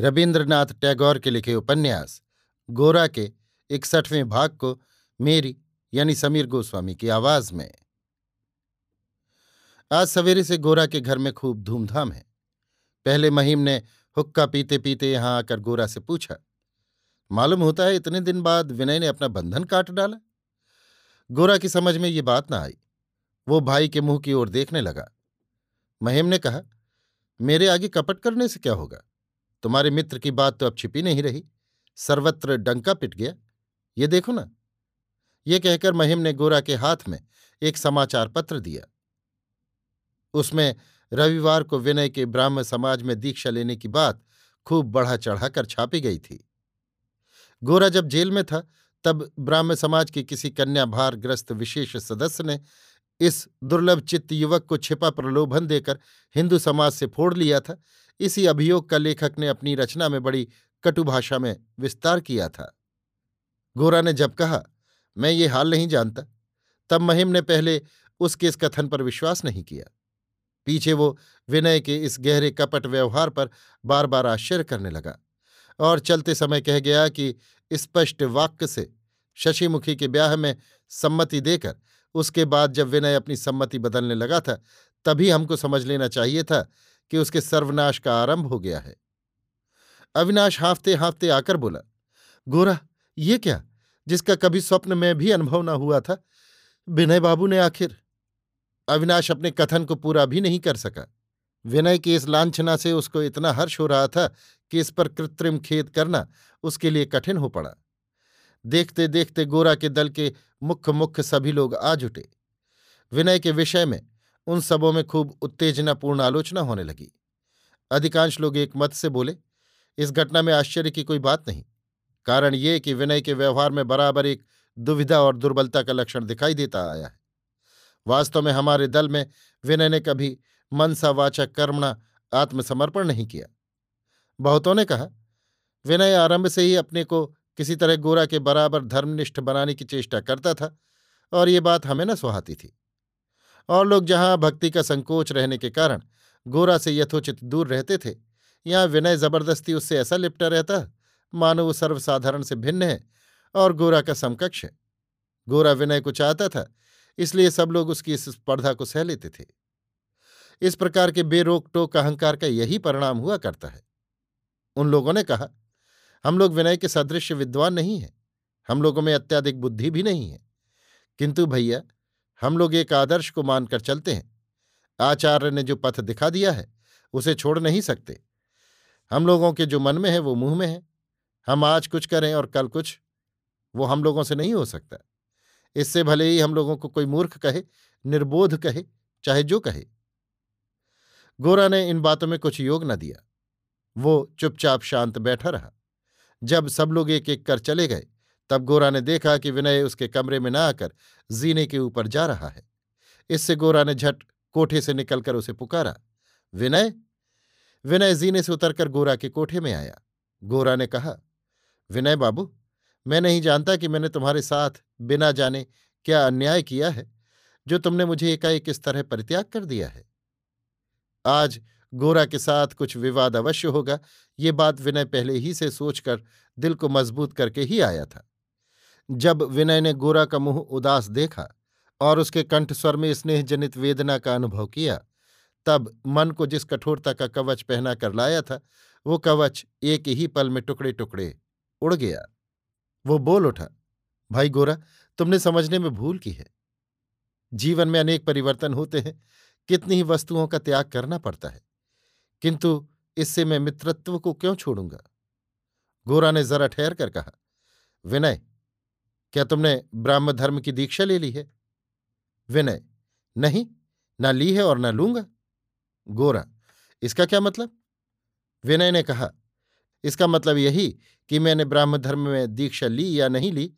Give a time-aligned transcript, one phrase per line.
[0.00, 2.22] रविन्द्रनाथ टैगोर के लिखे उपन्यास,
[2.68, 3.30] गोरा के
[3.70, 4.80] इकसठवें भाग को
[5.20, 5.56] मेरी
[5.92, 7.70] यानी समीर गोस्वामी की आवाज़ में।
[9.90, 12.24] आज सवेरे से गोरा के घर में खूब धूमधाम है।
[13.06, 13.76] पहले महीम ने
[14.16, 16.36] हुक्का पीते पीते यहाँ आकर गोरा से पूछा,
[17.30, 20.16] मालूम होता है इतने दिन बाद विनय ने अपना बंधन काट डाला?
[21.30, 22.76] गोरा की समझ में ये बात ना आई।
[23.48, 25.10] वो भाई के मुँह की ओर देखने लगा।
[26.02, 26.62] महिम ने कहा,
[27.40, 29.02] मेरे आगे कपट करने से क्या होगा?
[29.62, 31.44] तुम्हारे मित्र की बात तो अब छिपी नहीं रही।
[31.96, 33.34] सर्वत्र डंका पिट गया।
[33.98, 34.50] ये देखो ना।
[35.46, 37.18] ये कहकर महिम ने गोरा के हाथ में
[37.62, 38.82] एक समाचार पत्र दिया।
[40.34, 40.76] उसमें
[41.12, 44.22] रविवार को विनय के ब्राह्म समाज में दीक्षा लेने की बात
[44.66, 46.48] खूब बढ़ा चढ़ाकर छापी गई थी।
[47.62, 48.68] गोरा जब जेल में था,
[49.04, 52.60] तब ब्राह्म समाज के किसी कन्या भारग्रस्त विशेष सदस्य ने
[53.20, 55.98] इस दुर्लभ चित्त युवक को छिपा प्रलोभन देकर
[56.34, 57.82] हिंदू समाज से फोड़ लिया था।
[58.20, 60.48] इसी अभियोग का लेखक ने अपनी रचना में बड़ी
[60.84, 62.78] कटु भाषा में विस्तार किया था।
[63.76, 64.62] गोरा ने जब कहा,
[65.18, 66.22] मैं ये हाल नहीं जानता,
[66.90, 67.82] तब महिम ने पहले
[68.20, 69.90] उसके इस कथन पर विश्वास नहीं किया।
[70.66, 71.18] पीछे वो
[71.48, 73.50] विनय के इस गहरे कपट व्यवहार पर
[73.86, 75.18] बार बार आश्चर्य करने लगा
[75.78, 77.34] और चलते समय कह गया कि
[77.72, 78.92] स्पष्ट वाक्य से
[79.34, 80.56] शशिमुखी के ब्याह में
[80.88, 81.76] सम्मति देकर
[82.14, 84.64] उसके बाद जब विनय अपनी सम्मति बदलने लगा था,
[85.04, 86.68] तभी हमको समझ लेना चाहिए था
[87.10, 88.96] कि उसके सर्वनाश का आरंभ हो गया है।
[90.14, 91.80] अविनाश हाफते हाफते आकर बोला,
[92.48, 92.78] गोरा,
[93.18, 93.64] ये क्या?
[94.08, 96.24] जिसका कभी स्वप्न में भी अनुभव न हुआ था,
[96.88, 97.96] विनय बाबू ने आखिर?
[98.88, 101.14] अविनाश अपने कथन को पूरा भी नहीं कर सका।
[101.66, 104.34] विनय की इस लांछना से उसको इतना हर्ष हो रहा था
[104.70, 106.28] कि इस पर कृत्रिम खेद करना
[106.62, 107.74] उसके लिए कठिन हो पड़ा।
[108.66, 112.30] देखते देखते गोरा के दल के मुख्य मुख्य सभी लोग आ जुटे।
[113.12, 114.09] विनय के विषय में
[114.50, 117.12] उन सबों में खूब उत्तेजनापूर्ण आलोचना होने लगी।
[117.90, 119.36] अधिकांश लोग एक मत से बोले,
[119.98, 121.64] इस घटना में आश्चर्य की कोई बात नहीं।
[122.24, 124.42] कारण ये कि विनय के व्यवहार में बराबर एक
[124.78, 127.20] दुविधा और दुर्बलता का लक्षण दिखाई देता आया है।
[128.06, 129.30] वास्तव में हमारे दल में
[129.64, 130.38] विनय ने कभी
[130.72, 132.02] मनसा वाचक कर्मणा
[132.34, 133.46] आत्मसमर्पण नहीं किया।
[134.40, 135.06] बहुतों ने कहा,
[135.86, 137.26] विनय आरंभ से ही अपने को
[137.56, 140.78] किसी तरह गोरा के बराबर धर्मनिष्ठ बनाने की चेष्टा करता था,
[141.32, 142.79] और ये बात हमें न सुहाती थी।
[143.68, 146.02] और लोग जहाँ भक्ति का संकोच रहने के कारण
[146.46, 148.14] गोरा से यथोचित दूर रहते थे,
[148.66, 150.92] यहाँ विनय ज़बरदस्ती उससे ऐसा लिपटा रहता,
[151.32, 153.00] मानो वो सर्वसाधारण से भिन्न है
[153.54, 154.70] और गोरा का समकक्ष है।
[155.48, 156.66] गोरा विनय को चाहता था,
[157.18, 159.44] इसलिए सब लोग उसकी इस स्पर्धा को सह लेते थे।
[160.62, 163.82] इस प्रकार के बेरोक टोक अहंकार का यही परिणाम हुआ करता है।
[164.76, 165.48] उन लोगों ने कहा,
[166.24, 168.12] हम लोग विनय के सदृश विद्वान नहीं हैं,
[168.68, 170.40] हम लोगों में अत्याधिक बुद्धि भी नहीं है।
[171.18, 171.80] किंतु भैया
[172.40, 174.40] हम लोग एक आदर्श को मानकर चलते हैं।
[175.00, 176.74] आचार्य ने जो पथ दिखा दिया है,
[177.12, 178.22] उसे छोड़ नहीं सकते।
[179.10, 180.88] हम लोगों के जो मन में है, वो मुँह में है।
[181.46, 183.00] हम आज कुछ करें और कल कुछ,
[183.74, 184.96] वो हम लोगों से नहीं हो सकता।
[185.76, 187.62] इससे भले ही हम लोगों को कोई मूर्ख कहे,
[188.06, 188.84] निर्बोध कहे,
[189.24, 189.84] चाहे जो कहे।
[191.40, 193.26] गोरा ने इन बातों में कुछ योग न दिया।
[193.96, 195.72] वो चुपचाप शांत बैठा रहा।
[196.44, 198.06] जब सब लोग एक एक कर चले गए
[198.50, 200.92] तब गोरा ने देखा कि विनय उसके कमरे में न आकर
[201.30, 202.68] जीने के ऊपर जा रहा है।
[203.30, 205.96] इससे गोरा ने झट कोठे से निकलकर उसे पुकारा,
[206.54, 206.92] विनय?
[207.84, 210.00] विनय जीने से उतरकर गोरा के कोठे में आया।
[210.42, 211.16] गोरा ने कहा,
[211.90, 212.56] विनय बाबू,
[213.06, 214.70] मैं नहीं जानता कि मैंने तुम्हारे साथ
[215.00, 215.66] बिना जाने
[216.04, 217.10] क्या अन्याय किया है,
[217.66, 220.08] जो तुमने मुझे एकाएक इस तरह परित्याग कर दिया है।
[221.26, 221.60] आज
[221.94, 223.98] गोरा के साथ कुछ विवाद अवश्य होगा,
[224.38, 226.22] ये बात विनय पहले ही से सोचकर
[226.58, 228.29] दिल को मज़बूत करके ही आया था।
[229.10, 231.48] जब विनय ने गोरा का मुँह उदास देखा
[232.00, 235.00] और उसके कंठ स्वर में स्नेहजनित वेदना का अनुभव किया,
[235.66, 238.60] तब मन को जिस कठोरता का कवच पहना कर लाया था,
[239.06, 241.38] वो कवच एक ही पल में टुकड़े टुकड़े
[241.82, 242.22] उड़ गया।
[243.06, 243.68] वो बोल उठा,
[244.32, 244.78] भाई गोरा,
[245.18, 246.54] तुमने समझने में भूल की है।
[247.54, 249.24] जीवन में अनेक परिवर्तन होते हैं,
[249.68, 251.62] कितनी ही वस्तुओं का त्याग करना पड़ता है।
[252.42, 254.98] किंतु इससे मैं मित्रत्व को क्यों छोड़ूँगा?
[256.06, 257.32] गोरा ने जरा ठहर कर कहा,
[258.06, 258.42] विनय
[259.32, 261.50] क्या तुमने ब्राह्म धर्म की दीक्षा ले ली है?
[262.48, 262.82] विनय,
[263.36, 263.66] नहीं,
[264.20, 265.24] ना ली है और ना लूँगा।
[266.06, 266.46] गोरा,
[267.02, 267.70] इसका क्या मतलब?
[268.64, 269.30] विनय ने कहा,
[270.04, 270.88] इसका मतलब यही
[271.30, 273.72] कि मैंने ब्राह्म धर्म में दीक्षा ली या नहीं ली,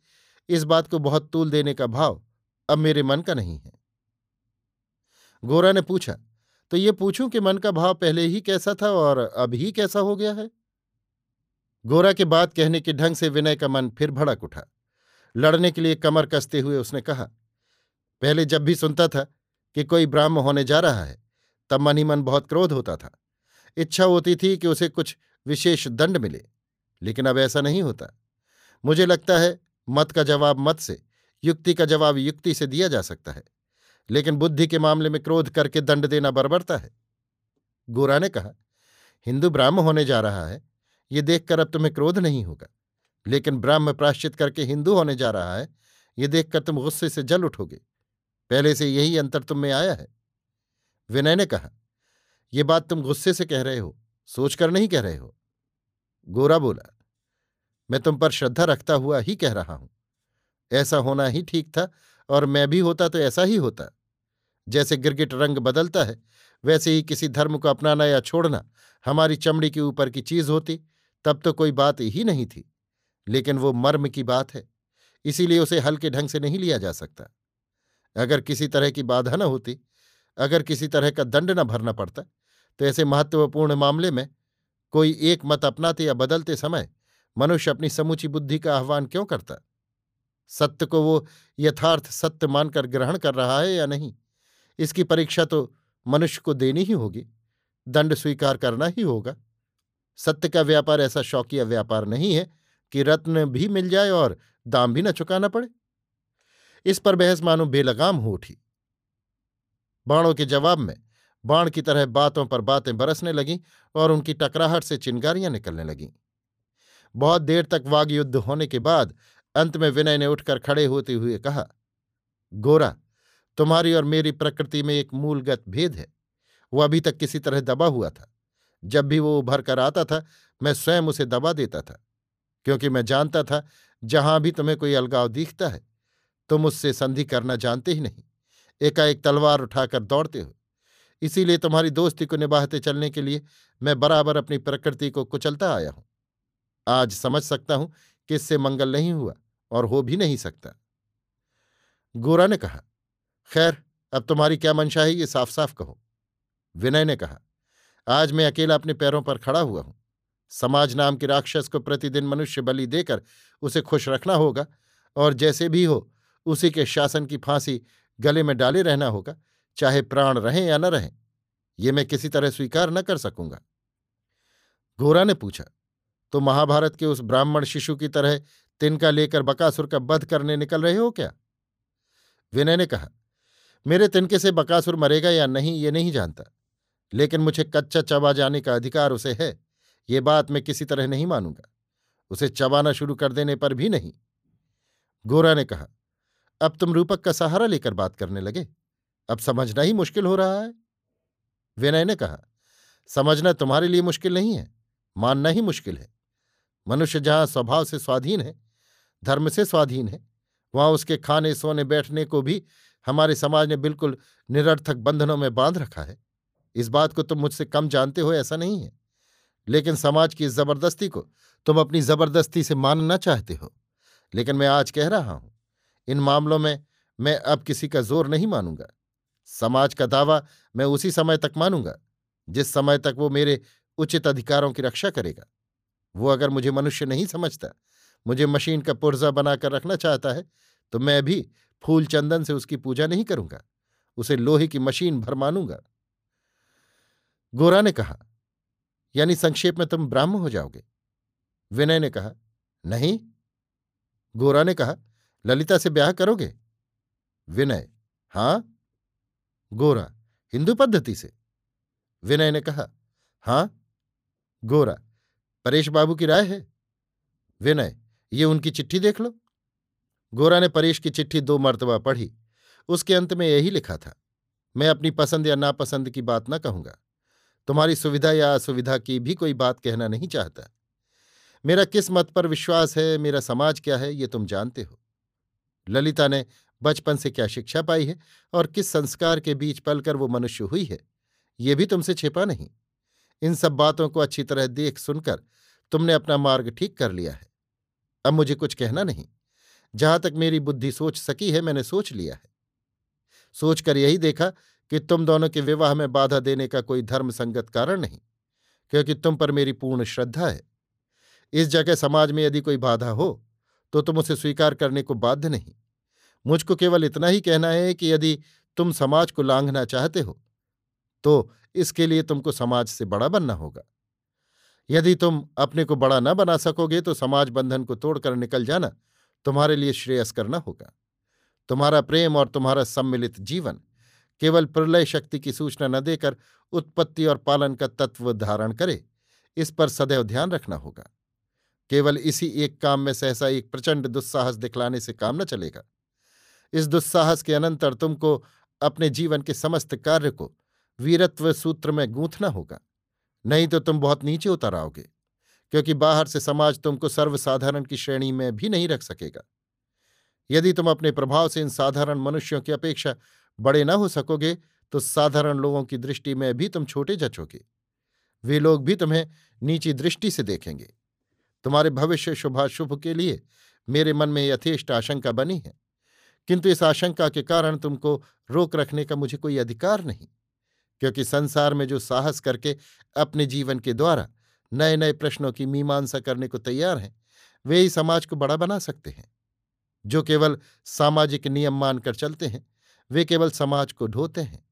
[0.49, 2.21] इस बात को बहुत तूल देने का भाव
[2.69, 3.71] अब मेरे मन का नहीं है।
[5.43, 6.17] गोरा ने पूछा
[6.71, 9.99] तो ये पूछूँ कि मन का भाव पहले ही कैसा था और अब ही कैसा
[9.99, 10.49] हो गया है?
[11.85, 14.63] गोरा के बात कहने के ढंग से विनय का मन फिर भड़क उठा।
[15.35, 17.23] लड़ने के लिए कमर कसते हुए उसने कहा,
[18.21, 19.23] पहले जब भी सुनता था
[19.75, 21.23] कि कोई ब्राह्म होने जा रहा है,
[21.69, 23.11] तब मन ही मन बहुत क्रोध होता था।
[23.77, 26.45] इच्छा होती थी कि उसे कुछ विशेष दंड मिले,
[27.01, 28.07] लेकिन अब ऐसा नहीं होता।
[28.85, 29.59] मुझे लगता है
[29.89, 31.01] मत का जवाब मत से,
[31.43, 33.43] युक्ति का जवाब युक्ति से दिया जा सकता है,
[34.09, 36.91] लेकिन बुद्धि के मामले में क्रोध करके दंड देना बरबरता है।
[37.89, 38.51] गोरा ने कहा,
[39.27, 40.61] हिंदू ब्राह्म होने जा रहा है,
[41.11, 42.67] ये देखकर अब तुम्हें क्रोध नहीं होगा।
[43.25, 45.67] लेकिन ब्राह्म प्राश्चित करके हिंदू होने जा रहा है,
[46.17, 47.81] ये देखकर तुम गुस्से से जल उठोगे।
[48.51, 50.07] पहले से यही अंतर तुम में आया है?
[51.09, 51.69] विनय ने कहा
[52.53, 55.35] यह बात तुम गुस्से से कह रहे हो, सोचकर नहीं कह रहे हो?
[56.27, 56.97] गोरा बोला,
[57.89, 59.89] मैं तुम पर श्रद्धा रखता हुआ ही कह रहा हूँ।
[60.71, 61.91] ऐसा होना ही ठीक था,
[62.29, 63.85] और मैं भी होता तो ऐसा ही होता।
[64.67, 66.21] जैसे गिरगिट रंग बदलता है,
[66.63, 68.69] वैसे ही किसी धर्म को अपनाना या छोड़ना,
[69.05, 70.79] हमारी चमड़ी के ऊपर की चीज़ होती,
[71.25, 72.72] तब तो कोई बात ही नहीं थी।
[73.27, 74.67] लेकिन वो मर्म की बात है,
[75.25, 77.29] इसीलिए उसे हल्के ढंग से नहीं लिया जा सकता।
[78.15, 79.79] अगर किसी तरह की बाधा न होती,
[80.37, 82.21] अगर किसी तरह का दंड न भरना पड़ता
[82.79, 84.27] तो ऐसे महत्वपूर्ण मामले में
[84.93, 86.89] कोई एक मत अपनाते या बदलते समय
[87.37, 89.55] मनुष्य अपनी समूची बुद्धि का आह्वान क्यों करता?
[90.51, 91.25] सत्य को वो
[91.59, 94.13] यथार्थ सत्य मानकर ग्रहण कर रहा है या नहीं?
[94.79, 95.73] इसकी परीक्षा तो
[96.05, 97.25] मनुष्य को देनी ही होगी,
[97.87, 99.35] दंड स्वीकार करना ही होगा।
[100.19, 102.49] सत्य का व्यापार ऐसा शौकिया व्यापार नहीं है
[102.93, 104.37] कि रत्न भी मिल जाए और
[104.67, 105.67] दाम भी न चुकाना पड़े।
[106.85, 108.57] इस पर बहस मानो बेलगाम हो उठी।
[110.07, 111.03] बाणों के जवाब में
[111.45, 113.59] बाण की तरह बातों पर बातें बरसने लगीं
[113.95, 116.09] और उनकी टकराहट से चिंगारियाँ निकलने लगीं।
[117.15, 119.15] बहुत देर तक वाग युद्ध होने के बाद
[119.55, 121.67] अंत में विनय ने उठकर खड़े होते हुए कहा,
[122.53, 122.95] गोरा,
[123.57, 126.13] तुम्हारी और मेरी प्रकृति में एक मूलगत भेद है।
[126.73, 128.35] वो अभी तक किसी तरह दबा हुआ था।
[128.85, 130.25] जब भी वो उभर कर आता था,
[130.63, 132.05] मैं स्वयं उसे दबा देता था।
[132.65, 133.67] क्योंकि मैं जानता था,
[134.03, 135.87] जहाँ भी तुम्हें कोई अलगाव दिखता है,
[136.49, 138.23] तुम उससे संधि करना जानते ही नहीं।
[138.81, 140.55] एकाएक तलवार उठाकर दौड़ते हो।
[141.21, 143.41] इसीलिए तुम्हारी दोस्ती को निभाते चलने के लिए
[143.83, 146.05] मैं बराबर अपनी प्रकृति को कुचलता आया हूँ।
[146.87, 147.93] आज समझ सकता हूँ
[148.29, 149.33] कि इससे मंगल नहीं हुआ
[149.71, 150.79] और हो भी नहीं सकता।
[152.15, 152.81] गोरा ने कहा,
[153.51, 153.83] खैर,
[154.13, 156.01] अब तुम्हारी क्या मंशा है ये साफ़ साफ़ कहो?
[156.75, 157.39] विनय ने कहा,
[158.07, 160.02] आज मैं अकेला अपने पैरों पर खड़ा हुआ हूँ।
[160.53, 163.21] समाज नाम के राक्षस को प्रतिदिन मनुष्य बलि देकर
[163.63, 164.65] उसे खुश रखना होगा
[165.15, 166.11] और जैसे भी हो,
[166.45, 167.81] उसी के शासन की फांसी
[168.19, 169.35] गले में डाले रहना होगा,
[169.77, 171.11] चाहे प्राण रहें या न रहें।
[171.79, 173.61] ये मैं किसी तरह स्वीकार न कर सकूँगा।
[174.99, 175.63] गोरा ने पूछा
[176.33, 178.37] तो महाभारत के उस ब्राह्मण शिशु की तरह
[178.81, 181.31] तिनका लेकर बकासुर का वध करने निकल रहे हो क्या?
[182.53, 183.09] विनय ने कहा,
[183.85, 186.43] मेरे तिनके से बकासुर मरेगा या नहीं, ये नहीं जानता,
[187.13, 189.62] लेकिन मुझे कच्चा चबा जाने का अधिकार उसे है।
[190.09, 191.73] ये बात मैं किसी तरह नहीं मानूँगा।
[192.29, 194.13] उसे चबाना शुरू कर देने पर भी नहीं।
[195.25, 195.87] गोरा ने कहा,
[196.61, 198.67] अब तुम रूपक का सहारा लेकर बात करने लगे।
[199.29, 200.73] अब समझना ही मुश्किल हो रहा है।
[201.77, 202.39] विनय ने कहा,
[203.07, 204.75] समझना तुम्हारे लिए मुश्किल नहीं है,
[205.17, 206.13] मानना ही मुश्किल है।
[206.87, 208.61] मनुष्य जहाँ स्वभाव से स्वाधीन है,
[209.23, 210.27] धर्म से स्वाधीन है,
[210.75, 212.63] वहाँ उसके खाने, सोने, बैठने को भी
[213.05, 214.17] हमारे समाज ने बिल्कुल
[214.49, 216.23] निरर्थक बंधनों में बाँध रखा है।
[216.75, 219.02] इस बात को तुम मुझसे कम जानते हो ऐसा नहीं है।
[219.67, 221.27] लेकिन समाज की इस ज़बरदस्ती को
[221.67, 223.73] तुम अपनी ज़बरदस्ती से मानना चाहते हो।
[224.33, 225.51] लेकिन मैं आज कह रहा हूँ,
[226.07, 226.83] इन मामलों में
[227.19, 228.87] मैं अब किसी का ज़ोर नहीं मानूँगा।
[229.49, 230.41] समाज का दावा
[230.75, 231.95] मैं उसी समय तक मानूँगा,
[232.47, 233.59] जिस समय तक वो मेरे
[233.97, 235.45] उचित अधिकारों की रक्षा करेगा।
[236.15, 237.67] वो अगर मुझे मनुष्य नहीं समझता,
[238.25, 240.45] मुझे मशीन का पुर्जा बनाकर रखना चाहता है
[240.93, 241.45] तो मैं भी
[241.83, 243.63] फूल चंदन से उसकी पूजा नहीं करूँगा,
[244.17, 245.79] उसे लोहे की मशीन भर मानूँगा।
[247.53, 248.17] गोरा ने कहा
[249.15, 250.83] यानी संक्षेप में तुम ब्राह्म हो जाओगे।
[251.71, 252.31] विनय ने कहा,
[252.85, 253.19] नहीं।
[254.35, 254.95] गोरा ने कहा,
[255.45, 256.53] ललिता से ब्याह करोगे?
[257.49, 257.89] विनय,
[258.29, 258.79] हाँ।
[259.73, 260.13] गोरा,
[260.53, 261.33] हिंदू पद्धति से?
[262.23, 262.87] विनय ने कहा,
[263.41, 263.91] हाँ।
[264.63, 264.95] गोरा,
[265.65, 266.67] परेश बाबू की राय है?
[267.61, 267.97] विनय,
[268.33, 269.35] ये उनकी चिट्ठी देख लो।
[270.33, 272.33] गोरा ने परेश की चिट्ठी दो मर्तबा पढ़ी।
[272.89, 274.15] उसके अंत में यही लिखा था,
[274.77, 276.97] मैं अपनी पसंद या नापसंद की बात न कहूँगा।
[277.67, 280.69] तुम्हारी सुविधा या असुविधा की भी कोई बात कहना नहीं चाहता।
[281.65, 284.99] मेरा किस मत पर विश्वास है, मेरा समाज क्या है, ये तुम जानते हो।
[285.87, 286.45] ललिता ने
[286.81, 288.19] बचपन से क्या शिक्षा पाई है
[288.53, 290.99] और किस संस्कार के बीच पलकर वो मनुष्य हुई है,
[291.59, 292.69] ये भी तुमसे छिपा नहीं।
[293.41, 295.41] इन सब बातों को अच्छी तरह देख सुनकर
[295.91, 297.47] तुमने अपना मार्ग ठीक कर लिया है।
[298.25, 299.25] अब मुझे कुछ कहना नहीं।
[299.93, 302.51] जहाँ तक मेरी बुद्धि सोच सकी है, मैंने सोच लिया है।
[303.55, 304.51] सोचकर यही देखा
[304.91, 308.19] कि तुम दोनों के विवाह में बाधा देने का कोई धर्म संगत कारण नहीं,
[308.93, 310.61] क्योंकि तुम पर मेरी पूर्ण श्रद्धा है।
[311.53, 313.43] इस जगह समाज में यदि कोई बाधा हो
[313.93, 315.73] तो तुम उसे स्वीकार करने को बाध्य नहीं।
[316.45, 318.37] मुझको केवल इतना ही कहना है कि यदि
[318.77, 320.39] तुम समाज को लांघना चाहते हो
[321.23, 323.81] तो इसके लिए तुमको समाज से बड़ा बनना होगा।
[324.89, 328.91] यदि तुम अपने को बड़ा न बना सकोगे तो समाज बंधन को तोड़कर निकल जाना
[329.45, 330.91] तुम्हारे लिए श्रेयस करना होगा।
[331.69, 333.79] तुम्हारा प्रेम और तुम्हारा सम्मिलित जीवन
[334.43, 336.35] केवल प्रलय शक्ति की सूचना न देकर
[336.73, 339.03] उत्पत्ति और पालन का तत्व धारण करे,
[339.57, 341.03] इस पर सदैव ध्यान रखना होगा।
[341.89, 345.83] केवल इसी एक काम में सहसा एक प्रचंड दुस्साहस दिखलाने से काम न चलेगा।
[346.73, 348.35] इस दुस्साहस के अनंतर तुमको
[348.81, 350.51] अपने जीवन के समस्त कार्य को
[350.99, 352.79] वीरत्व सूत्र में गूंथना होगा।
[353.45, 355.09] नहीं तो तुम बहुत नीचे उतर आओगे,
[355.73, 359.43] क्योंकि बाहर से समाज तुमको सर्वसाधारण की श्रेणी में भी नहीं रख सकेगा।
[360.49, 363.15] यदि तुम अपने प्रभाव से इन साधारण मनुष्यों की अपेक्षा
[363.59, 364.57] बड़े न हो सकोगे
[364.93, 367.63] तो साधारण लोगों की दृष्टि में भी तुम छोटे जचोगे।
[368.43, 369.27] वे लोग भी तुम्हें
[369.61, 370.93] नीची दृष्टि से देखेंगे।
[371.65, 373.41] तुम्हारे भविष्य शुभाशुभ के लिए
[373.87, 375.73] मेरे मन में यथेष्ट आशंका बनी है।
[376.47, 380.27] किंतु इस आशंका के कारण तुमको रोक रखने का मुझे कोई अधिकार नहीं,
[381.01, 382.77] क्योंकि संसार में जो साहस करके
[383.17, 384.27] अपने जीवन के द्वारा
[384.71, 387.15] नए नए प्रश्नों की मीमांसा करने को तैयार हैं,
[387.65, 389.31] वे ही समाज को बड़ा बना सकते हैं,
[390.05, 392.65] जो केवल सामाजिक नियम मानकर चलते हैं।
[393.11, 394.69] वे केवल समाज को ढोते हैं,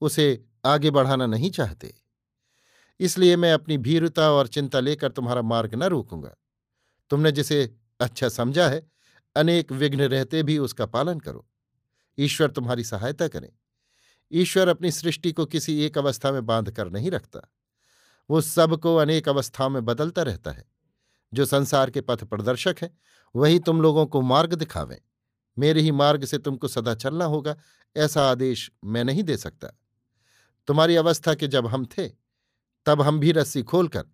[0.00, 1.94] उसे आगे बढ़ाना नहीं चाहते।
[3.00, 6.36] इसलिए मैं अपनी भीरुता और चिंता लेकर तुम्हारा मार्ग न रोकूँगा।
[7.10, 8.90] तुमने जिसे अच्छा समझा है,
[9.36, 11.48] अनेक विघ्न रहते भी उसका पालन करो।
[12.18, 13.52] ईश्वर तुम्हारी सहायता करें।
[14.32, 17.52] ईश्वर अपनी सृष्टि को किसी एक अवस्था में बाँध कर नहीं रखता।
[18.30, 20.64] वो सबको अनेक अवस्थाओं में बदलता रहता है।
[21.34, 22.98] जो संसार के पथ प्रदर्शक है,
[23.36, 25.00] वही तुम लोगों को मार्ग दिखावें।
[25.58, 27.56] मेरे ही मार्ग से तुमको सदा चलना होगा,
[27.96, 29.68] ऐसा आदेश मैं नहीं दे सकता।
[30.66, 32.08] तुम्हारी अवस्था के जब हम थे,
[32.86, 34.04] तब हम भी रस्सी खोलकर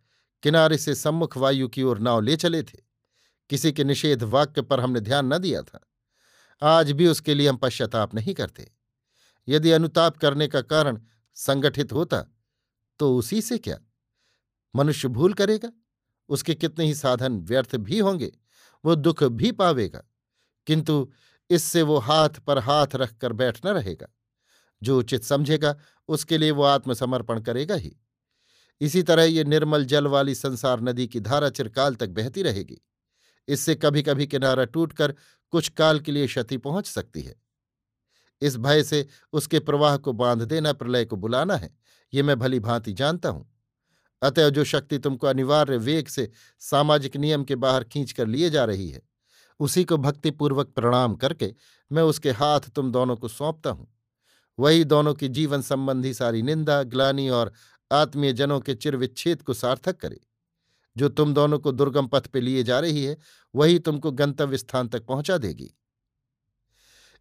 [0.43, 2.79] किनारे से सम्मुख वायु की ओर नाव ले चले थे।
[3.51, 5.81] किसी के निषेध वाक्य पर हमने ध्यान न दिया था।
[6.63, 8.73] आज भी उसके लिए हम पश्चाताप नहीं करते।
[9.49, 11.01] यदि अनुताप करने का कारण
[11.35, 12.25] संगठित होता
[12.99, 13.79] तो उसी से क्या?
[14.77, 15.73] मनुष्य भूल करेगा?
[16.29, 18.33] उसके कितने ही साधन व्यर्थ भी होंगे,
[18.85, 20.03] वो दुख भी पावेगा।
[20.67, 21.13] किंतु
[21.51, 24.07] इससे वो हाथ पर हाथ रखकर बैठ न रहेगा।
[24.83, 25.77] जो उचित समझेगा,
[26.09, 27.97] उसके लिए वो आत्मसमर्पण करेगा ही।
[28.81, 32.81] इसी तरह ये निर्मल जल वाली संसार नदी की धारा चिरकाल तक बहती रहेगी।
[33.49, 35.15] इससे कभी कभी किनारा टूटकर
[35.51, 37.37] कुछ काल के लिए क्षति पहुँच सकती है।
[38.43, 41.77] इस भय से उसके प्रवाह को बाँध देना, प्रलय को बुलाना है।
[42.15, 43.53] ये मैं भली भांति जानता हूँ।
[44.23, 48.65] अतः जो शक्ति तुमको अनिवार्य वेग से सामाजिक नियम के बाहर खींच कर लिए जा
[48.65, 49.10] रही है
[49.61, 51.55] उसी को भक्तिपूर्वक प्रणाम करके
[51.93, 53.95] मैं उसके हाथ तुम दोनों को सौंपता हूँ।
[54.59, 57.53] वही दोनों की जीवन संबंधी सारी निंदा, ग्लानी और
[57.93, 60.21] आत्मीय जनों के चिरविच्छेद को सार्थक करे।
[60.97, 63.17] जो तुम दोनों को दुर्गम पथ पे लिए जा रही है,
[63.55, 65.75] वही तुमको गंतव्य स्थान तक पहुँचा देगी।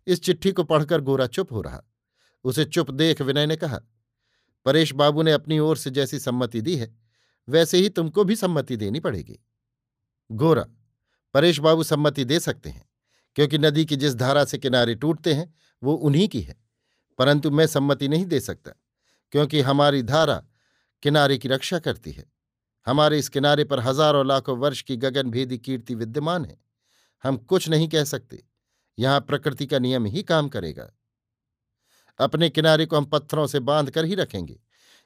[0.07, 1.81] इस चिट्ठी को पढ़कर गोरा चुप हो रहा।
[2.43, 3.79] उसे चुप देख विनय ने कहा,
[4.65, 6.95] परेश बाबू ने अपनी ओर से जैसी सम्मति दी है,
[7.49, 9.39] वैसे ही तुमको भी सम्मति देनी पड़ेगी।
[10.31, 10.65] गोरा
[11.35, 12.87] परेश बाबू सम्मति दे सकते हैं,
[13.35, 16.55] क्योंकि नदी की जिस धारा से किनारे टूटते हैं, वो उन्हीं की है।
[17.19, 18.71] परंतु मैं सम्मति नहीं दे सकता,
[19.33, 20.43] क्योंकि हमारी धारा
[21.03, 22.25] किनारे की रक्षा करती है।
[22.87, 26.57] हमारे इस किनारे पर हज़ारों लाखों वर्ष की गगनभेदी कीर्ति विद्यमान है।
[27.23, 28.43] हम कुछ नहीं कह सकते,
[28.97, 30.89] यहाँ प्रकृति का नियम ही काम करेगा।
[32.19, 34.59] अपने किनारे को हम पत्थरों से बाँध कर ही रखेंगे।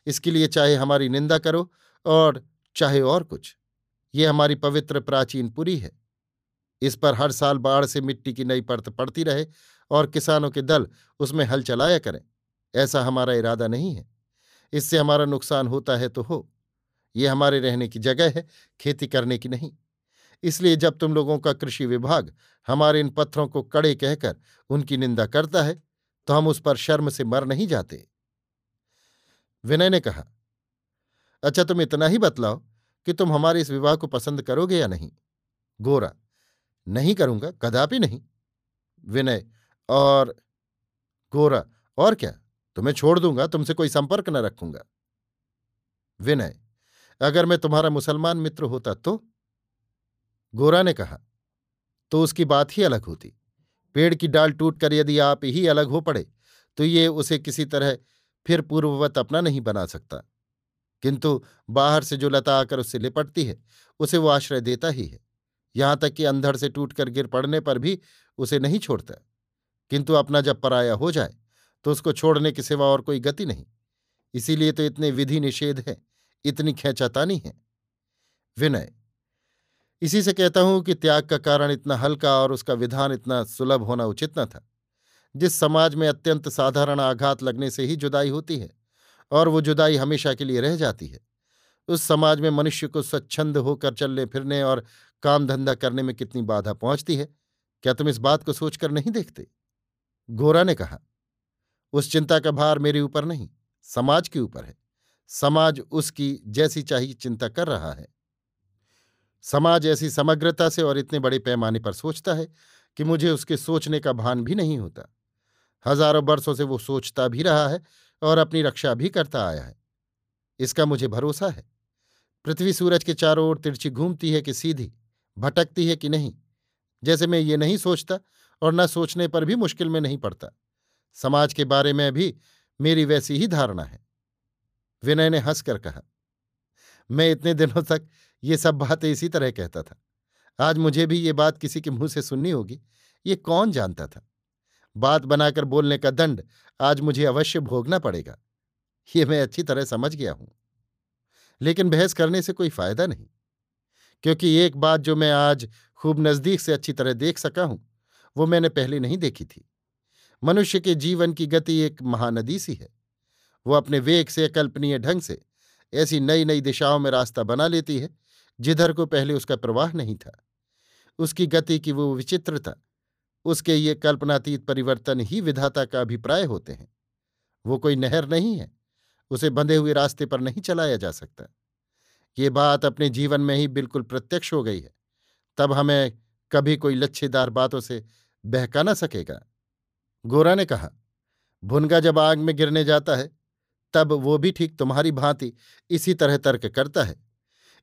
[0.07, 1.69] इसके लिए चाहे हमारी निंदा करो
[2.05, 2.41] और
[2.75, 3.55] चाहे और कुछ।
[4.13, 5.91] ये हमारी पवित्र प्राचीन पुरी है।
[6.83, 9.45] इस पर हर साल बाढ़ से मिट्टी की नई परत पड़ती रहे
[9.91, 10.87] और किसानों के दल
[11.19, 12.21] उसमें हल चलाया करें।
[12.73, 14.05] ऐसा हमारा इरादा नहीं है।
[14.73, 16.49] इससे हमारा नुकसान होता है तो हो।
[17.15, 18.45] ये हमारे रहने की जगह है,
[18.79, 19.71] खेती करने की नहीं।
[20.43, 22.33] इसलिए जब तुम लोगों का कृषि विभाग
[22.67, 24.35] हमारे इन पत्थरों को कड़े कहकर
[24.69, 25.81] उनकी निंदा करता है
[26.27, 28.07] तो हम उस पर शर्म से मर नहीं जाते।
[29.63, 30.25] विनय ने कहा
[31.43, 32.57] अच्छा तुम इतना ही बतलाओ
[33.07, 35.11] कि तुम हमारे इस विवाह को पसंद करोगे या नहीं?
[35.79, 36.13] गोरा
[36.87, 38.21] नहीं करूँगा, कदापि नहीं।
[39.03, 39.45] विनय,
[39.89, 40.35] और
[41.33, 41.63] गोरा,
[41.97, 42.31] और क्या?
[42.77, 44.83] तुम्हें छोड़ दूँगा, तुमसे कोई संपर्क न रखूँगा।
[46.19, 46.59] विनय,
[47.21, 49.23] अगर मैं तुम्हारा मुसलमान मित्र होता तो?
[50.53, 51.19] गोरा ने कहा
[52.11, 53.33] तो उसकी बात ही अलग होती।
[53.95, 56.25] पेड़ की डाल टूटकर यदि आप ही अलग हो पड़े
[56.77, 57.97] तो ये उसे किसी तरह
[58.45, 60.17] फिर पूर्ववत अपना नहीं बना सकता।
[61.03, 63.57] किंतु बाहर से जो लता आकर उससे लिपटती है,
[63.99, 65.19] उसे वो आश्रय देता ही है।
[65.75, 67.99] यहाँ तक कि अंधड़ से टूटकर गिर पड़ने पर भी
[68.39, 69.13] उसे नहीं छोड़ता।
[69.91, 71.33] किंतु अपना जब पराया हो जाए
[71.85, 73.65] तो उसको छोड़ने के सिवा और कोई गति नहीं।
[74.33, 75.97] इसीलिए तो इतने विधि निषेध है,
[76.45, 77.53] इतनी खेचातानी है।
[78.57, 78.91] विनय,
[80.01, 83.83] इसी से कहता हूँ कि त्याग का कारण इतना हल्का और उसका विधान इतना सुलभ
[83.83, 84.67] होना उचित न था।
[85.35, 88.69] जिस समाज में अत्यंत साधारण आघात लगने से ही जुदाई होती है,
[89.31, 91.19] और वो जुदाई हमेशा के लिए रह जाती है,
[91.89, 94.83] उस समाज में मनुष्य को स्वच्छंद होकर चलने फिरने और
[95.23, 97.27] काम धंधा करने में कितनी बाधा पहुँचती है,
[97.83, 99.47] क्या तुम इस बात को सोचकर नहीं देखते?
[100.29, 100.99] गोरा ने कहा,
[101.93, 103.49] उस चिंता का भार मेरे ऊपर नहीं,
[103.81, 104.75] समाज के ऊपर है।
[105.29, 108.07] समाज उसकी जैसी चाहिए चिंता कर रहा है।
[109.41, 112.47] समाज ऐसी समग्रता से और इतने बड़े पैमाने पर सोचता है
[112.97, 115.09] कि मुझे उसके सोचने का भान भी नहीं होता।
[115.85, 117.81] हज़ारों वर्षों से वो सोचता भी रहा है
[118.21, 119.75] और अपनी रक्षा भी करता आया है।
[120.59, 121.63] इसका मुझे भरोसा है।
[122.45, 124.91] पृथ्वी सूरज के चारों ओर तिरछी घूमती है कि सीधी
[125.37, 126.33] भटकती है कि नहीं?
[127.03, 128.19] जैसे मैं ये नहीं सोचता
[128.61, 130.47] और न सोचने पर भी मुश्किल में नहीं पड़ता।
[131.13, 132.35] समाज के बारे में भी
[132.81, 134.05] मेरी वैसी ही धारणा है।
[135.03, 136.01] विनय ने हंसकर कहा,
[137.11, 138.07] मैं इतने दिनों तक
[138.43, 140.03] ये सब बातें इसी तरह कहता था।
[140.59, 142.81] आज मुझे भी ये बात किसी के मुँह से सुननी होगी।
[143.25, 144.29] ये कौन जानता था?
[144.97, 146.43] बात बनाकर बोलने का दंड
[146.81, 148.37] आज मुझे अवश्य भोगना पड़ेगा।
[149.15, 150.59] ये मैं अच्छी तरह समझ गया हूँ।
[151.61, 153.27] लेकिन बहस करने से कोई फ़ायदा नहीं।
[154.23, 157.89] क्योंकि एक बात जो मैं आज खूब नज़दीक से अच्छी तरह देख सका हूँ,
[158.35, 159.69] वो मैंने पहले नहीं देखी थी।
[160.43, 162.89] मनुष्य के जीवन की गति एक महानदी सी है।
[163.65, 165.41] वो अपने वेग से, अकल्पनीय ढंग से
[165.93, 168.09] ऐसी नई नई दिशाओं में रास्ता बना लेती है,
[168.59, 170.45] जिधर को पहले उसका प्रवाह नहीं था।
[171.19, 172.75] उसकी गति की वो विचित्रता,
[173.45, 176.87] उसके ये कल्पनातीत परिवर्तन ही विधाता का अभिप्राय होते हैं।
[177.65, 178.71] वो कोई नहर नहीं है,
[179.31, 181.47] उसे बंधे हुए रास्ते पर नहीं चलाया जा सकता।
[182.37, 184.93] ये बात अपने जीवन में ही बिल्कुल प्रत्यक्ष हो गई है।
[185.57, 186.17] तब हमें
[186.51, 188.03] कभी कोई लच्छेदार बातों से
[188.43, 189.39] बहका न सकेगा।
[190.25, 190.89] गोरा ने कहा,
[191.63, 193.29] भुनगा जब आग में गिरने जाता है,
[193.93, 195.51] तब वो भी ठीक तुम्हारी भांति
[195.89, 197.15] इसी तरह तर्क करता है।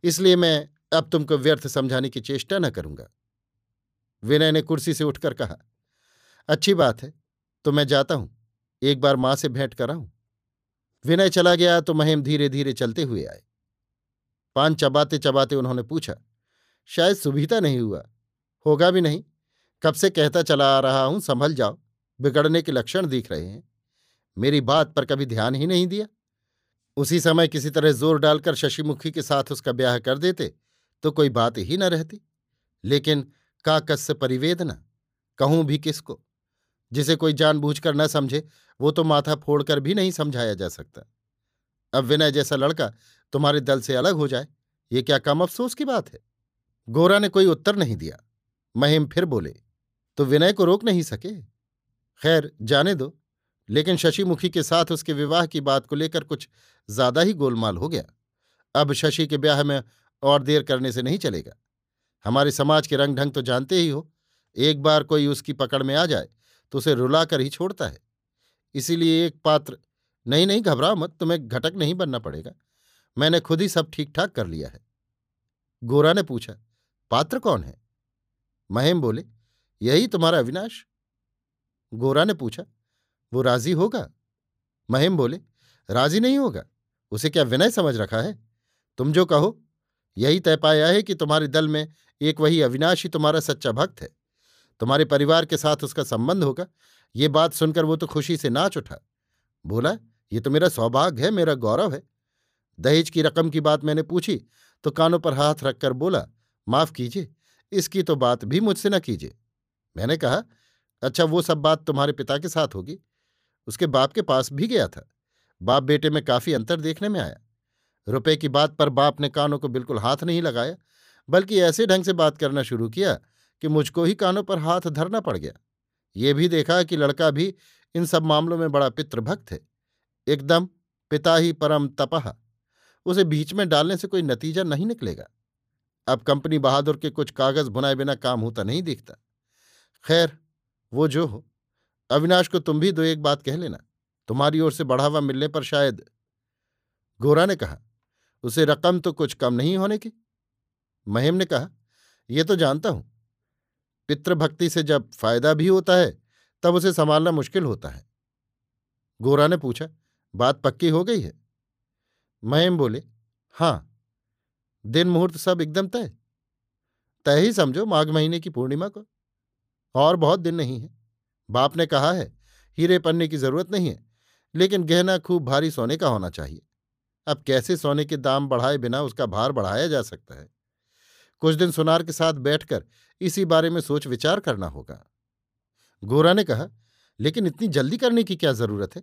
[0.05, 3.09] इसलिए मैं अब तुमको व्यर्थ समझाने की चेष्टा न करूँगा।
[4.23, 5.57] विनय ने कुर्सी से उठकर कहा,
[6.49, 7.13] अच्छी बात है
[7.65, 8.37] तो मैं जाता हूँ।
[8.83, 10.09] एक बार माँ से भेंट कराऊं?
[11.05, 13.43] विनय चला गया तो महेम धीरे धीरे चलते हुए आए।
[14.61, 16.15] पान चबाते चबाते उन्होंने पूछा,
[16.91, 18.03] शायद सुविधा नहीं हुआ?
[18.67, 19.23] होगा भी नहीं।
[19.83, 21.79] कब से कहता चला आ रहा हूँ, संभल जाओ।
[22.21, 23.63] बिगड़ने के लक्षण दिख रहे हैं।
[24.37, 26.07] मेरी बात पर कभी ध्यान ही नहीं दिया।
[26.97, 30.53] उसी समय किसी तरह ज़ोर डालकर शशिमुखी के साथ उसका ब्याह कर देते
[31.05, 32.21] तो कोई बात ही न रहती।
[32.85, 33.23] लेकिन
[33.65, 34.75] काकस से परिवेदना,
[35.39, 36.21] कहूँ भी किसको?
[36.93, 38.47] जिसे कोई जानबूझकर न समझे,
[38.81, 41.03] वो तो माथा फोड़कर भी नहीं समझाया जा सकता।
[41.93, 42.93] अब विनय जैसा लड़का
[43.33, 44.47] तुम्हारे दल से अलग हो जाए।
[44.91, 46.19] ये क्या कम अफसोस की बात है?
[46.89, 48.19] गोरा ने कोई उत्तर नहीं दिया।
[48.75, 49.55] महिम फिर बोले
[50.19, 51.35] तो विनय को रोक नहीं सके?
[52.21, 53.17] खैर, जाने दो।
[53.69, 56.49] लेकिन शशिमुखी के साथ उसके विवाह की बात को लेकर कुछ
[56.89, 58.03] ज़्यादा ही गोलमाल हो गया।
[58.75, 59.83] अब शशि के ब्याह में
[60.23, 61.57] और देर करने से नहीं चलेगा।
[62.25, 64.11] हमारे समाज के रंग ढंग तो जानते ही हो।
[64.57, 66.29] एक बार कोई उसकी पकड़ में आ जाए
[66.73, 67.99] तो उसे रुलाकर ही छोड़ता है।
[68.75, 69.77] इसीलिए एक पात्र,
[70.27, 72.53] नहीं नहीं, घबराओ मत, तुम्हें घटक नहीं बनना पड़ेगा।
[73.19, 74.81] मैंने खुद ही सब ठीक ठाक कर लिया है।
[75.83, 76.57] गोरा ने पूछा,
[77.11, 77.81] पात्र कौन है?
[78.71, 79.25] महेम बोले,
[79.83, 80.87] यही तुम्हारा अविनाश।
[81.93, 82.65] गोरा ने पूछा,
[83.33, 84.11] वो राज़ी होगा?
[84.91, 85.41] महेम बोले,
[85.91, 86.65] राज़ी नहीं होगा,
[87.13, 88.39] उसे क्या विनय समझ रखा है?
[88.99, 89.61] तुम जो कहो,
[90.17, 91.87] यही तय पाया है कि तुम्हारे दल में
[92.21, 94.09] एक वही अविनाश ही तुम्हारा सच्चा भक्त है।
[94.81, 96.67] तुम्हारे परिवार के साथ उसका संबंध होगा।
[97.17, 98.97] ये बात सुनकर वो तो खुशी से नाच उठा।
[99.67, 99.93] बोला,
[100.33, 102.10] ये तो मेरा सौभाग्य है, मेरा गौरव है।
[102.81, 104.41] दहेज की रकम की बात मैंने पूछी
[104.85, 106.27] तो कानों पर हाथ रखकर बोला,
[106.69, 107.33] माफ़ कीजिए,
[107.73, 109.37] इसकी तो बात भी मुझसे न कीजिए।
[109.97, 110.43] मैंने कहा
[111.03, 112.99] अच्छा वो सब बात तुम्हारे पिता के साथ होगी।
[113.69, 115.09] उसके बाप के पास भी गया था।
[115.61, 117.41] बाप बेटे में काफ़ी अंतर देखने में आया।
[118.07, 120.77] रुपए की बात पर बाप ने कानों को बिल्कुल हाथ नहीं लगाया,
[121.29, 123.15] बल्कि ऐसे ढंग से बात करना शुरू किया
[123.63, 125.53] कि मुझको ही कानों पर हाथ धरना पड़ गया।
[126.17, 127.55] ये भी देखा कि लड़का भी
[127.95, 129.61] इन सब मामलों में बड़ा पितृभक्त है।
[130.27, 130.69] एकदम
[131.11, 132.35] पिता ही परम तपह।
[133.07, 135.27] उसे बीच में डालने से कोई नतीजा नहीं निकलेगा।
[136.09, 139.15] अब कंपनी बहादुर के कुछ कागज़ बुनाए बिना काम होता नहीं दिखता।
[140.05, 140.39] खैर,
[140.93, 141.47] वो जो हो।
[142.11, 143.79] अविनाश को तुम भी दो एक बात कह लेना।
[144.29, 146.05] तुम्हारी ओर से बढ़ावा मिलने पर शायद
[147.21, 147.79] गोरा ने कहा,
[148.43, 150.13] उसे रकम तो कुछ कम नहीं होने की?
[151.09, 151.71] महिम ने कहा
[152.31, 153.27] यह तो जानता हूँ।
[154.09, 156.23] पितृभक्ति से जब फ़ायदा भी होता है,
[156.63, 158.11] तब उसे संभालना मुश्किल होता है।
[159.23, 159.89] गोरा ने पूछा,
[160.35, 161.40] बात पक्की हो गई है?
[162.45, 163.03] महिम बोले
[163.51, 163.87] हाँ
[164.87, 166.13] दिन मुहूर्त सब एकदम तय।
[167.27, 169.07] तय ही समझो माघ महीने की पूर्णिमा को।
[169.95, 170.99] और बहुत दिन नहीं है।
[171.51, 172.39] बाप ने कहा है,
[172.79, 174.07] हीरे पन्ने की ज़रूरत नहीं है,
[174.55, 176.63] लेकिन गहना खूब भारी सोने का होना चाहिए।
[177.27, 180.49] अब कैसे सोने के दाम बढ़ाए बिना उसका भार बढ़ाया जा सकता है?
[181.41, 182.85] कुछ दिन सुनार के साथ बैठकर
[183.21, 185.11] इसी बारे में सोच विचार करना होगा।
[186.05, 186.69] गोरा ने कहा,
[187.21, 189.03] लेकिन इतनी जल्दी करने की क्या ज़रूरत है?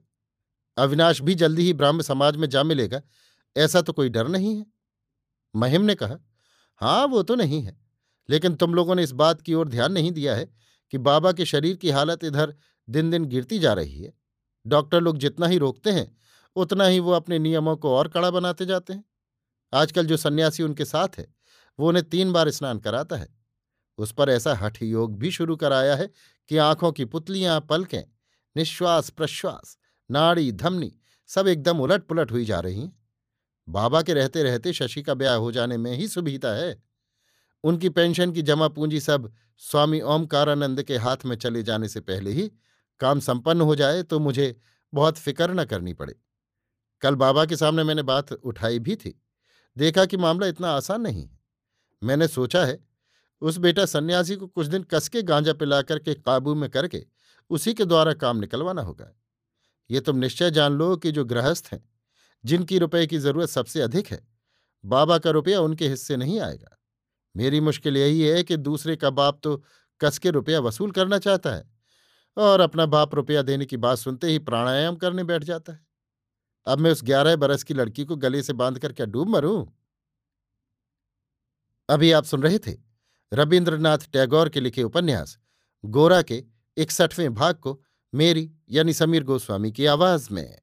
[0.77, 3.01] अविनाश भी जल्दी ही ब्राह्म समाज में जा मिलेगा।
[3.57, 4.65] ऐसा तो कोई डर नहीं है।
[5.55, 6.17] महिम ने कहा
[6.75, 7.81] हाँ वो तो नहीं है।
[8.29, 10.53] लेकिन तुम लोगों ने इस बात की ओर ध्यान नहीं दिया है
[10.91, 12.55] कि बाबा के शरीर की हालत इधर
[12.89, 14.13] दिन दिन गिरती जा रही है।
[14.67, 16.17] डॉक्टर लोग जितना ही रोकते हैं,
[16.55, 19.05] उतना ही वो अपने नियमों को और कड़ा बनाते जाते हैं।
[19.73, 21.35] आजकल जो सन्यासी उनके साथ है,
[21.79, 23.35] वो उन्हें तीन बार स्नान कराता है।
[23.97, 26.09] उस पर ऐसा हठ योग भी शुरू कराया है
[26.49, 28.03] कि आँखों की पुतलियाँ पलकें
[28.57, 29.77] निश्वास प्रश्वास
[30.11, 32.96] नाड़ी, धमनी सब एकदम उलट पुलट हुई जा रही हैं।
[33.67, 36.77] बाबा के रहते रहते शशि का ब्याह हो जाने में ही सुविधा है।
[37.63, 42.31] उनकी पेंशन की जमा पूंजी सब स्वामी ओमकारानंद के हाथ में चले जाने से पहले
[42.31, 42.51] ही
[43.01, 44.55] काम संपन्न हो जाए तो मुझे
[44.93, 46.15] बहुत फ़िक्र न करनी पड़े।
[47.01, 49.21] कल बाबा के सामने मैंने बात उठाई भी थी।
[49.77, 51.39] देखा कि मामला इतना आसान नहीं है।
[52.01, 52.79] मैंने सोचा है,
[53.41, 57.05] उस बेटा सन्यासी को कुछ दिन कसके गांजा पिला करके काबू में करके
[57.49, 59.11] उसी के द्वारा काम निकलवाना होगा।
[59.89, 61.83] ये तुम निश्चय जान लो कि जो गृहस्थ हैं
[62.45, 64.27] जिनकी रुपए की ज़रूरत सबसे अधिक है।
[64.85, 66.77] बाबा का रुपया उनके हिस्से नहीं आएगा।
[67.35, 69.63] मेरी मुश्किल यही है कि दूसरे का बाप तो
[70.01, 71.71] कसके रुपया वसूल करना चाहता है
[72.37, 75.85] और अपना बाप रुपया देने की बात सुनते ही प्राणायाम करने बैठ जाता है।
[76.67, 79.65] अब मैं उस ग्यारह बरस की लड़की को गले से बाँध कर क्या डूब मरूं?
[81.89, 82.77] अभी आप सुन रहे थे
[83.33, 85.37] रविन्द्रनाथ टैगोर के लिखे उपन्यास,
[85.85, 86.43] गोरा के
[86.77, 87.81] इकसठवें भाग को
[88.13, 90.59] मेरी यानी समीर गोस्वामी की आवाज़ में।